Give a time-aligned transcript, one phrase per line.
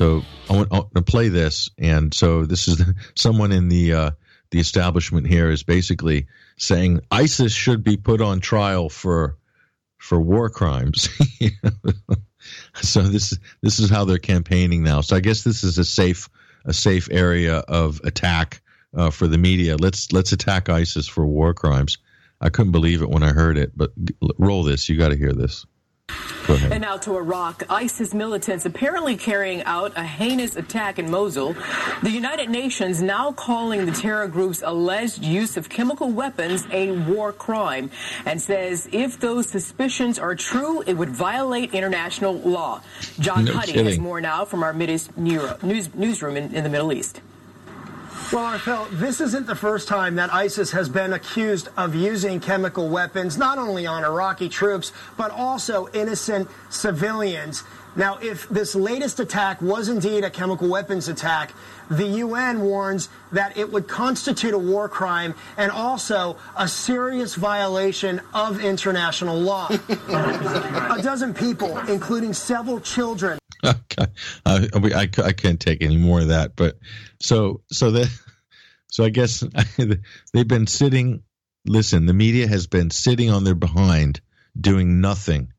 [0.00, 2.82] so I want, I want to play this, and so this is
[3.14, 4.10] someone in the uh,
[4.50, 6.26] the establishment here is basically
[6.56, 9.36] saying ISIS should be put on trial for
[9.98, 11.10] for war crimes.
[12.76, 15.02] so this this is how they're campaigning now.
[15.02, 16.30] So I guess this is a safe
[16.64, 18.62] a safe area of attack
[18.96, 19.76] uh, for the media.
[19.76, 21.98] Let's let's attack ISIS for war crimes.
[22.40, 23.90] I couldn't believe it when I heard it, but
[24.38, 24.88] roll this.
[24.88, 25.66] You got to hear this.
[26.48, 27.64] And now to Iraq.
[27.70, 31.54] ISIS militants apparently carrying out a heinous attack in Mosul.
[32.02, 37.32] The United Nations now calling the terror group's alleged use of chemical weapons a war
[37.32, 37.90] crime
[38.26, 42.80] and says if those suspicions are true, it would violate international law.
[43.20, 47.20] John No Cuddy has more now from our news, newsroom in, in the Middle East.
[48.32, 52.88] Well, Arthel, this isn't the first time that ISIS has been accused of using chemical
[52.88, 57.64] weapons, not only on Iraqi troops, but also innocent civilians.
[57.96, 61.54] Now, if this latest attack was indeed a chemical weapons attack,
[61.90, 68.20] the UN warns that it would constitute a war crime and also a serious violation
[68.32, 69.68] of international law.
[69.88, 74.06] a dozen people, including several children, okay.
[74.80, 76.56] We- I, I can't take any more of that.
[76.56, 76.78] But
[77.20, 78.08] so so that
[78.90, 79.40] so I guess
[80.32, 81.22] they've been sitting.
[81.66, 84.22] Listen, the media has been sitting on their behind,
[84.58, 85.52] doing nothing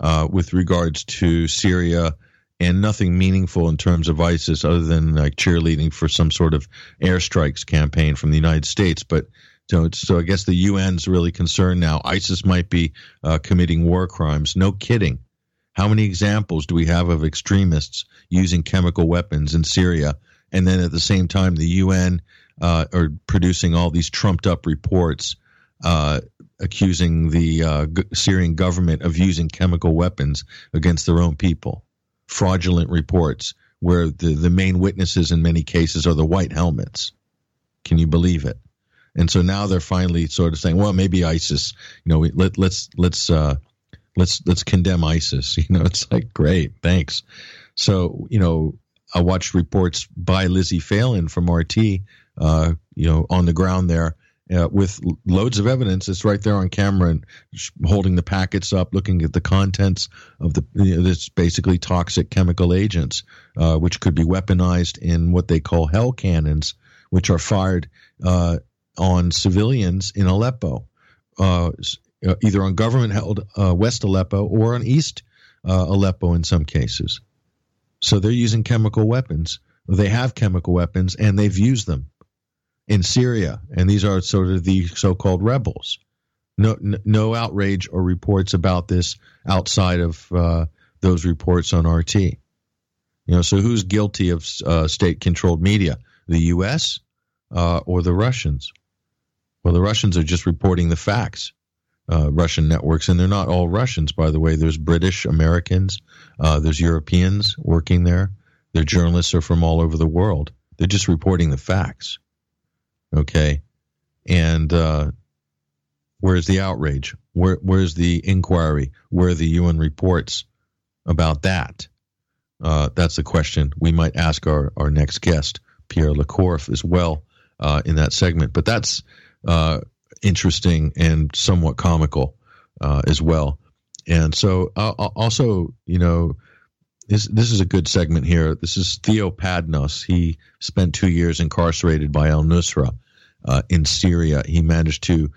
[0.00, 2.14] uh, with regards to Syria
[2.58, 6.66] and nothing meaningful in terms of ISIS, other than like cheerleading for some sort of
[7.02, 9.02] airstrikes campaign from the United States.
[9.02, 9.26] But
[9.70, 12.00] so, so I guess the UN's really concerned now.
[12.04, 12.92] ISIS might be
[13.22, 14.56] uh, committing war crimes.
[14.56, 15.18] No kidding.
[15.72, 20.16] How many examples do we have of extremists using chemical weapons in Syria?
[20.52, 22.20] And then at the same time, the UN
[22.60, 25.36] uh, are producing all these trumped up reports
[25.82, 26.20] uh,
[26.60, 31.84] accusing the uh, g- Syrian government of using chemical weapons against their own people.
[32.26, 37.12] Fraudulent reports where the, the main witnesses in many cases are the white helmets.
[37.84, 38.58] Can you believe it?
[39.16, 42.88] And so now they're finally sort of saying, well, maybe ISIS, you know, let, let's,
[42.96, 43.56] let's, uh,
[44.16, 45.56] let's let's condemn ISIS.
[45.68, 47.22] You know, it's like great, thanks.
[47.74, 48.74] So you know,
[49.14, 51.76] I watched reports by Lizzie Phelan from RT,
[52.38, 54.16] uh, you know, on the ground there
[54.54, 56.08] uh, with loads of evidence.
[56.08, 57.24] It's right there on camera and
[57.84, 60.08] holding the packets up, looking at the contents
[60.40, 63.22] of the you know, this basically toxic chemical agents,
[63.56, 66.74] uh, which could be weaponized in what they call hell cannons,
[67.10, 67.88] which are fired
[68.24, 68.58] uh,
[68.98, 70.86] on civilians in Aleppo.
[72.26, 75.22] Uh, either on government held uh, West Aleppo or on East
[75.68, 77.20] uh, Aleppo in some cases.
[78.00, 79.60] So they're using chemical weapons.
[79.88, 82.10] They have chemical weapons and they've used them
[82.86, 83.60] in Syria.
[83.76, 85.98] And these are sort of the so called rebels.
[86.58, 89.16] No, no outrage or reports about this
[89.48, 90.66] outside of uh,
[91.00, 92.14] those reports on RT.
[92.14, 92.36] You
[93.26, 95.98] know, so who's guilty of uh, state controlled media?
[96.28, 97.00] The U.S.
[97.50, 98.72] Uh, or the Russians?
[99.64, 101.52] Well, the Russians are just reporting the facts
[102.10, 104.56] uh, Russian networks, and they're not all Russians, by the way.
[104.56, 105.98] There's British, Americans,
[106.38, 108.32] uh, there's Europeans working there.
[108.72, 110.52] Their journalists are from all over the world.
[110.76, 112.18] They're just reporting the facts.
[113.14, 113.62] Okay,
[114.26, 115.10] and uh,
[116.20, 117.14] where's the outrage?
[117.34, 118.92] Where where's the inquiry?
[119.10, 120.44] Where are the UN reports
[121.06, 121.88] about that?
[122.62, 126.84] Uh, that's the question we might ask our, our next guest, Pierre Le Corf, as
[126.84, 127.24] well
[127.58, 128.52] uh, in that segment.
[128.52, 129.02] But that's
[129.46, 129.80] uh,
[130.22, 132.36] interesting and somewhat comical
[132.80, 133.58] uh, as well.
[134.06, 136.36] And so, uh, uh, also, you know,
[137.08, 138.54] this this is a good segment here.
[138.54, 140.04] This is Theo Padnos.
[140.04, 142.96] He spent two years incarcerated by Al Nusra
[143.44, 144.42] uh, in Syria.
[144.46, 145.30] He managed to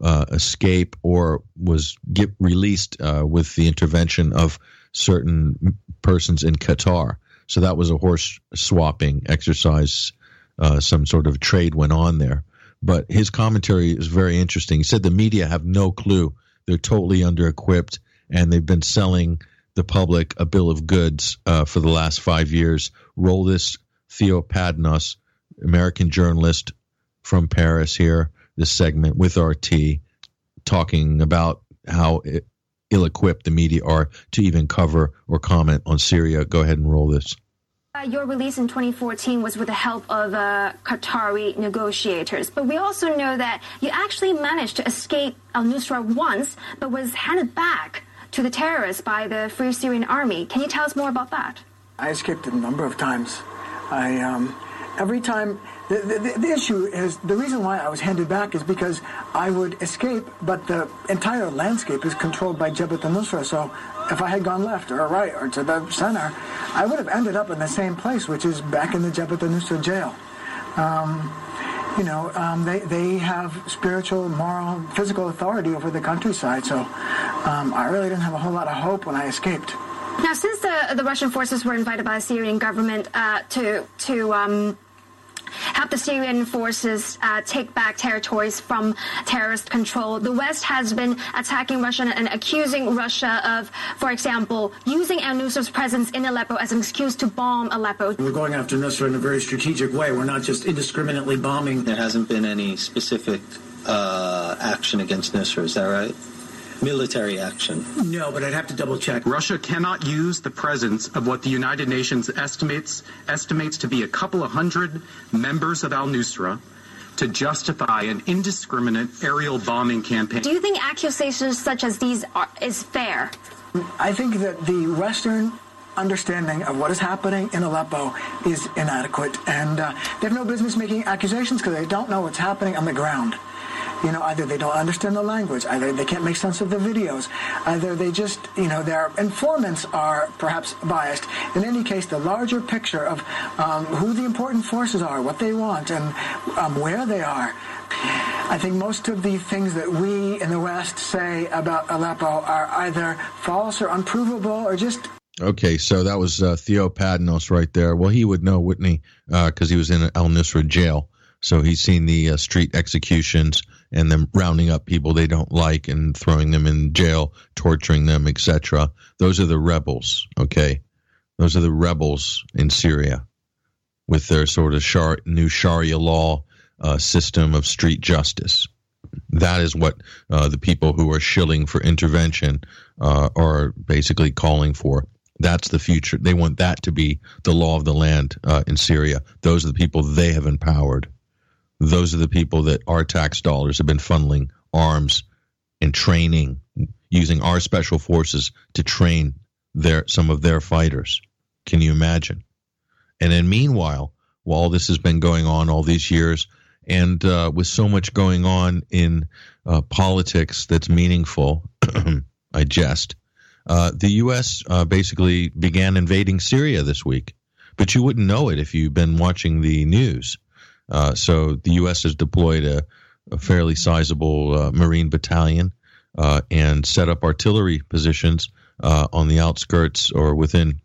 [0.00, 4.58] uh, escape or was get released uh, with the intervention of
[4.92, 7.16] certain persons in Qatar.
[7.46, 10.12] So that was a horse swapping exercise.
[10.78, 12.44] Some sort of trade went on there
[12.82, 14.80] but his commentary is very interesting.
[14.80, 16.34] He said the media have no clue.
[16.66, 18.00] They're totally under equipped
[18.30, 19.40] and they've been selling
[19.74, 22.90] the public a bill of goods uh, for the last five years.
[23.16, 23.78] Roll this
[24.10, 25.16] Theo Padnos,
[25.62, 26.72] American journalist
[27.22, 30.00] from Paris here, this segment with RT,
[30.64, 32.22] talking about how
[32.90, 36.44] ill equipped the media are to even cover or comment on Syria.
[36.44, 37.34] Go ahead and roll this.
[38.02, 42.76] Uh, your release in 2014 was with the help of uh, Qatari negotiators, but we
[42.76, 48.02] also know that you actually managed to escape al Nusra once, but was handed back
[48.32, 50.46] to the terrorists by the Free Syrian Army.
[50.46, 51.60] Can you tell us more about that?
[51.98, 53.40] I escaped a number of times.
[53.90, 54.56] I um,
[54.98, 58.62] every time the, the, the, issue is the reason why I was handed back is
[58.62, 59.00] because
[59.34, 63.44] I would escape, but the entire landscape is controlled by Jabhat al-Nusra.
[63.44, 63.70] So
[64.10, 66.32] if I had gone left or right or to the center,
[66.74, 69.42] I would have ended up in the same place, which is back in the Jabhat
[69.42, 70.14] al-Nusra jail.
[70.76, 71.32] Um,
[71.98, 76.64] you know, um, they, they have spiritual, moral, physical authority over the countryside.
[76.64, 79.74] So um, I really didn't have a whole lot of hope when I escaped.
[80.20, 84.32] Now, since the, the Russian forces were invited by the Syrian government uh, to to
[84.32, 84.78] um,
[85.52, 88.94] help the Syrian forces uh, take back territories from
[89.26, 90.18] terrorist control.
[90.20, 95.70] The West has been attacking Russia and accusing Russia of, for example, using al Nusra's
[95.70, 98.14] presence in Aleppo as an excuse to bomb Aleppo.
[98.14, 100.12] We're going after Nusra in a very strategic way.
[100.12, 101.84] We're not just indiscriminately bombing.
[101.84, 103.40] There hasn't been any specific
[103.86, 106.14] uh, action against Nusra, is that right?
[106.82, 107.84] Military action.
[108.10, 109.24] No, but I'd have to double check.
[109.24, 114.08] Russia cannot use the presence of what the United Nations estimates estimates to be a
[114.08, 115.00] couple of hundred
[115.32, 116.60] members of al-Nusra
[117.16, 120.42] to justify an indiscriminate aerial bombing campaign.
[120.42, 123.30] Do you think accusations such as these are, is fair?
[123.98, 125.52] I think that the Western
[125.96, 128.14] understanding of what is happening in Aleppo
[128.46, 132.38] is inadequate, and uh, they have no business making accusations because they don't know what's
[132.38, 133.34] happening on the ground.
[134.04, 136.76] You know, either they don't understand the language, either they can't make sense of the
[136.76, 137.28] videos,
[137.66, 141.24] either they just, you know, their informants are perhaps biased.
[141.54, 143.20] In any case, the larger picture of
[143.58, 146.14] um, who the important forces are, what they want, and
[146.58, 147.54] um, where they are.
[147.94, 152.66] I think most of the things that we in the West say about Aleppo are
[152.72, 155.08] either false or unprovable or just
[155.40, 157.96] Okay, so that was uh, Theo Padnos right there.
[157.96, 159.00] Well, he would know, he?
[159.26, 161.08] Because uh, he was in Al Nusra jail.
[161.40, 165.88] So he's seen the uh, street executions and them rounding up people they don't like
[165.88, 168.90] and throwing them in jail, torturing them, etc.
[169.18, 170.80] Those are the rebels, okay?
[171.38, 173.26] Those are the rebels in Syria
[174.08, 176.44] with their sort of shar- new Sharia law
[176.80, 178.66] uh, system of street justice.
[179.30, 182.62] That is what uh, the people who are shilling for intervention
[183.00, 185.06] uh, are basically calling for.
[185.38, 186.18] That's the future.
[186.18, 189.22] They want that to be the law of the land uh, in Syria.
[189.42, 191.11] Those are the people they have empowered
[191.90, 195.24] those are the people that our tax dollars have been funneling arms
[195.80, 196.60] and training
[197.10, 199.34] using our special forces to train
[199.74, 201.20] their some of their fighters.
[201.66, 202.44] Can you imagine?
[203.20, 204.14] And then meanwhile,
[204.44, 206.46] while this has been going on all these years,
[206.86, 209.28] and uh, with so much going on in
[209.66, 211.64] uh, politics that's meaningful,
[212.54, 213.16] I jest.
[213.66, 214.62] Uh, the U.S.
[214.68, 217.34] Uh, basically began invading Syria this week,
[217.76, 220.38] but you wouldn't know it if you've been watching the news.
[220.90, 222.02] Uh, so the U.S.
[222.02, 222.82] has deployed a,
[223.30, 225.72] a fairly sizable uh, Marine battalion
[226.18, 228.50] uh, and set up artillery positions
[228.82, 230.80] uh, on the outskirts or within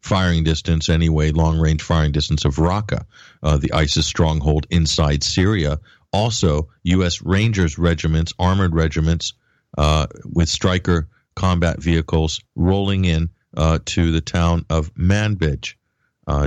[0.00, 3.04] firing distance, anyway, long range firing distance of Raqqa,
[3.42, 5.78] uh, the ISIS stronghold inside Syria.
[6.12, 7.22] Also, U.S.
[7.22, 9.34] Rangers regiments, armored regiments
[10.24, 15.74] with Stryker combat vehicles rolling in to the town of Manbij.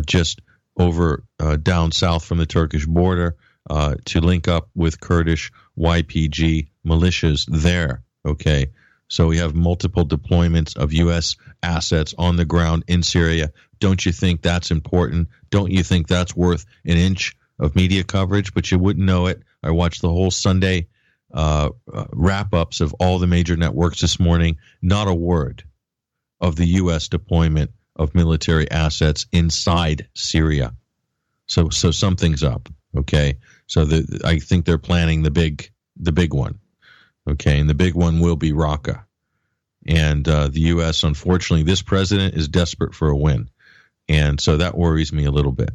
[0.06, 0.42] just
[0.77, 3.38] over uh, down south from the Turkish border
[3.69, 8.04] uh, to link up with Kurdish YPG militias there.
[8.25, 8.68] Okay.
[9.07, 11.36] So we have multiple deployments of U.S.
[11.62, 13.51] assets on the ground in Syria.
[13.80, 15.29] Don't you think that's important?
[15.51, 18.53] Don't you think that's worth an inch of media coverage?
[18.53, 19.44] But you wouldn't know it.
[19.62, 20.88] I watched the whole Sunday
[21.34, 24.58] uh, uh wrap ups of all the major networks this morning.
[24.82, 25.63] Not a word
[26.41, 27.08] of the U.S.
[27.08, 30.74] deployment of military assets inside Syria.
[31.48, 32.70] So so something's up.
[32.96, 33.38] Okay.
[33.68, 36.60] So the, I think they're planning the big the big one.
[37.28, 39.04] Okay, and the big one will be Raqqa.
[39.88, 41.04] And uh, the U.S.
[41.04, 43.50] Unfortunately, this president is desperate for a win,
[44.08, 45.72] and so that worries me a little bit.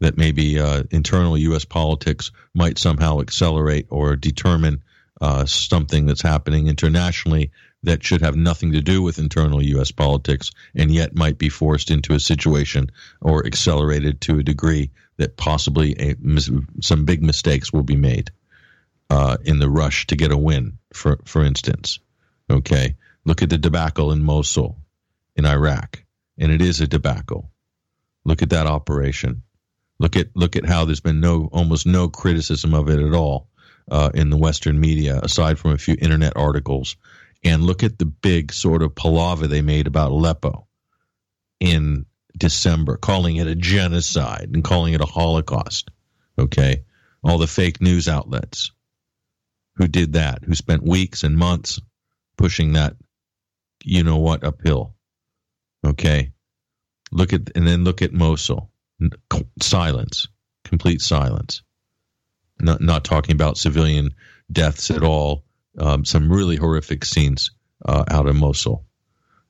[0.00, 1.64] That maybe uh, internal U.S.
[1.64, 4.82] politics might somehow accelerate or determine
[5.20, 7.50] uh, something that's happening internationally
[7.82, 9.90] that should have nothing to do with internal U.S.
[9.90, 15.36] politics and yet might be forced into a situation or accelerated to a degree that
[15.36, 16.14] possibly a,
[16.80, 18.30] some big mistakes will be made
[19.08, 21.98] uh, in the rush to get a win, for, for instance.
[22.50, 22.96] Okay.
[23.24, 24.76] Look at the debacle in Mosul
[25.36, 26.02] in Iraq,
[26.38, 27.50] and it is a debacle.
[28.24, 29.42] Look at that operation.
[29.98, 33.48] Look at look at how there's been no almost no criticism of it at all
[33.90, 36.96] uh, in the Western media, aside from a few internet articles
[37.42, 40.66] and look at the big sort of palaver they made about Aleppo
[41.58, 42.06] in
[42.36, 45.90] December, calling it a genocide and calling it a Holocaust.
[46.38, 46.84] Okay.
[47.22, 48.72] All the fake news outlets
[49.76, 51.80] who did that, who spent weeks and months
[52.36, 52.96] pushing that,
[53.84, 54.94] you know what, uphill.
[55.84, 56.32] Okay.
[57.12, 58.70] Look at, and then look at Mosul.
[59.60, 60.28] Silence.
[60.64, 61.62] complete silence.
[62.60, 64.14] Not not talking about civilian
[64.52, 65.44] deaths at all.
[65.80, 67.50] Um, some really horrific scenes
[67.84, 68.84] uh, out of Mosul.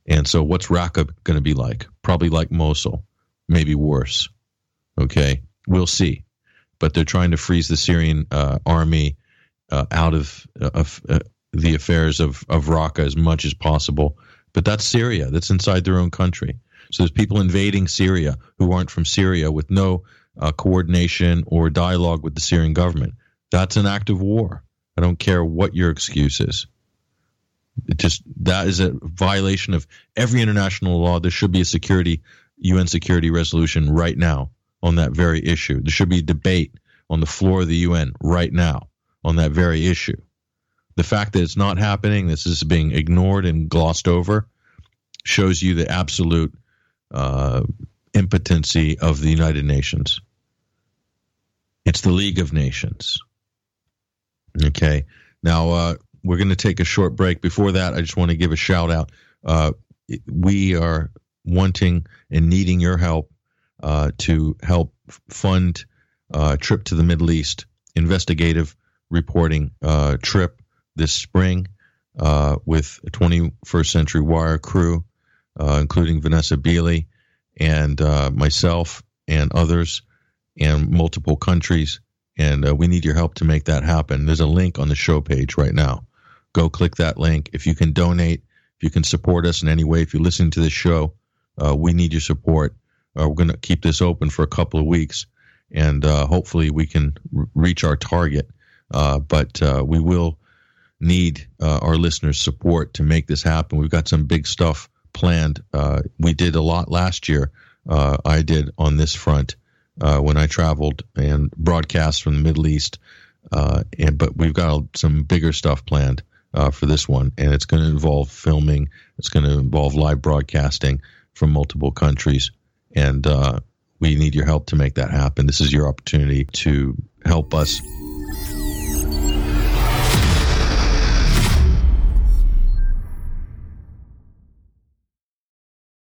[0.06, 1.86] And so, what's Raqqa going to be like?
[2.02, 3.04] Probably like Mosul,
[3.48, 4.28] maybe worse.
[4.98, 6.24] Okay, we'll see.
[6.78, 9.16] But they're trying to freeze the Syrian uh, army
[9.70, 11.18] uh, out of, of uh,
[11.52, 14.18] the affairs of, of Raqqa as much as possible.
[14.52, 15.30] But that's Syria.
[15.30, 16.58] That's inside their own country.
[16.90, 20.04] So there's people invading Syria who aren't from Syria with no
[20.38, 23.14] uh, coordination or dialogue with the Syrian government.
[23.50, 24.64] That's an act of war.
[25.00, 26.66] I don't care what your excuse is.
[27.88, 31.20] It just that is a violation of every international law.
[31.20, 32.20] There should be a security
[32.58, 34.50] UN security resolution right now
[34.82, 35.80] on that very issue.
[35.80, 36.74] There should be a debate
[37.08, 38.88] on the floor of the UN right now
[39.24, 40.20] on that very issue.
[40.96, 44.48] The fact that it's not happening, this is being ignored and glossed over,
[45.24, 46.52] shows you the absolute
[47.10, 47.62] uh,
[48.12, 50.20] impotency of the United Nations.
[51.86, 53.18] It's the League of Nations.
[54.66, 55.06] Okay.
[55.42, 57.40] Now, uh, we're going to take a short break.
[57.40, 59.10] Before that, I just want to give a shout out.
[59.44, 59.72] Uh,
[60.30, 61.10] we are
[61.44, 63.32] wanting and needing your help
[63.82, 64.94] uh, to help
[65.28, 65.84] fund
[66.32, 67.66] a uh, trip to the Middle East,
[67.96, 68.76] investigative
[69.10, 70.60] reporting uh, trip
[70.94, 71.66] this spring
[72.18, 75.04] uh, with a 21st Century Wire crew,
[75.58, 77.06] including Vanessa Beeley
[77.58, 78.00] and
[78.34, 80.02] myself and others,
[80.58, 82.00] and multiple countries.
[82.40, 84.24] And we need your help to make that happen.
[84.24, 86.04] There's a link on the show page right now
[86.52, 87.50] go click that link.
[87.52, 88.42] If you can donate,
[88.76, 91.14] if you can support us in any way, if you're listening to this show,
[91.62, 92.74] uh, we need your support.
[93.18, 95.26] Uh, we're going to keep this open for a couple of weeks,
[95.70, 98.48] and uh, hopefully we can r- reach our target.
[98.92, 100.38] Uh, but uh, we will
[101.00, 103.78] need uh, our listeners' support to make this happen.
[103.78, 105.62] We've got some big stuff planned.
[106.18, 107.50] we did a lot last year.
[107.88, 109.56] I did on this front
[110.00, 112.98] when I traveled and broadcast from the Middle East.
[113.52, 116.22] and but we've got some bigger stuff planned
[116.54, 118.88] uh, for this one, and it's going to involve filming.
[119.18, 121.00] It's going to involve live broadcasting
[121.34, 122.50] from multiple countries,
[122.94, 123.60] and uh,
[124.00, 125.46] we need your help to make that happen.
[125.46, 127.80] This is your opportunity to help us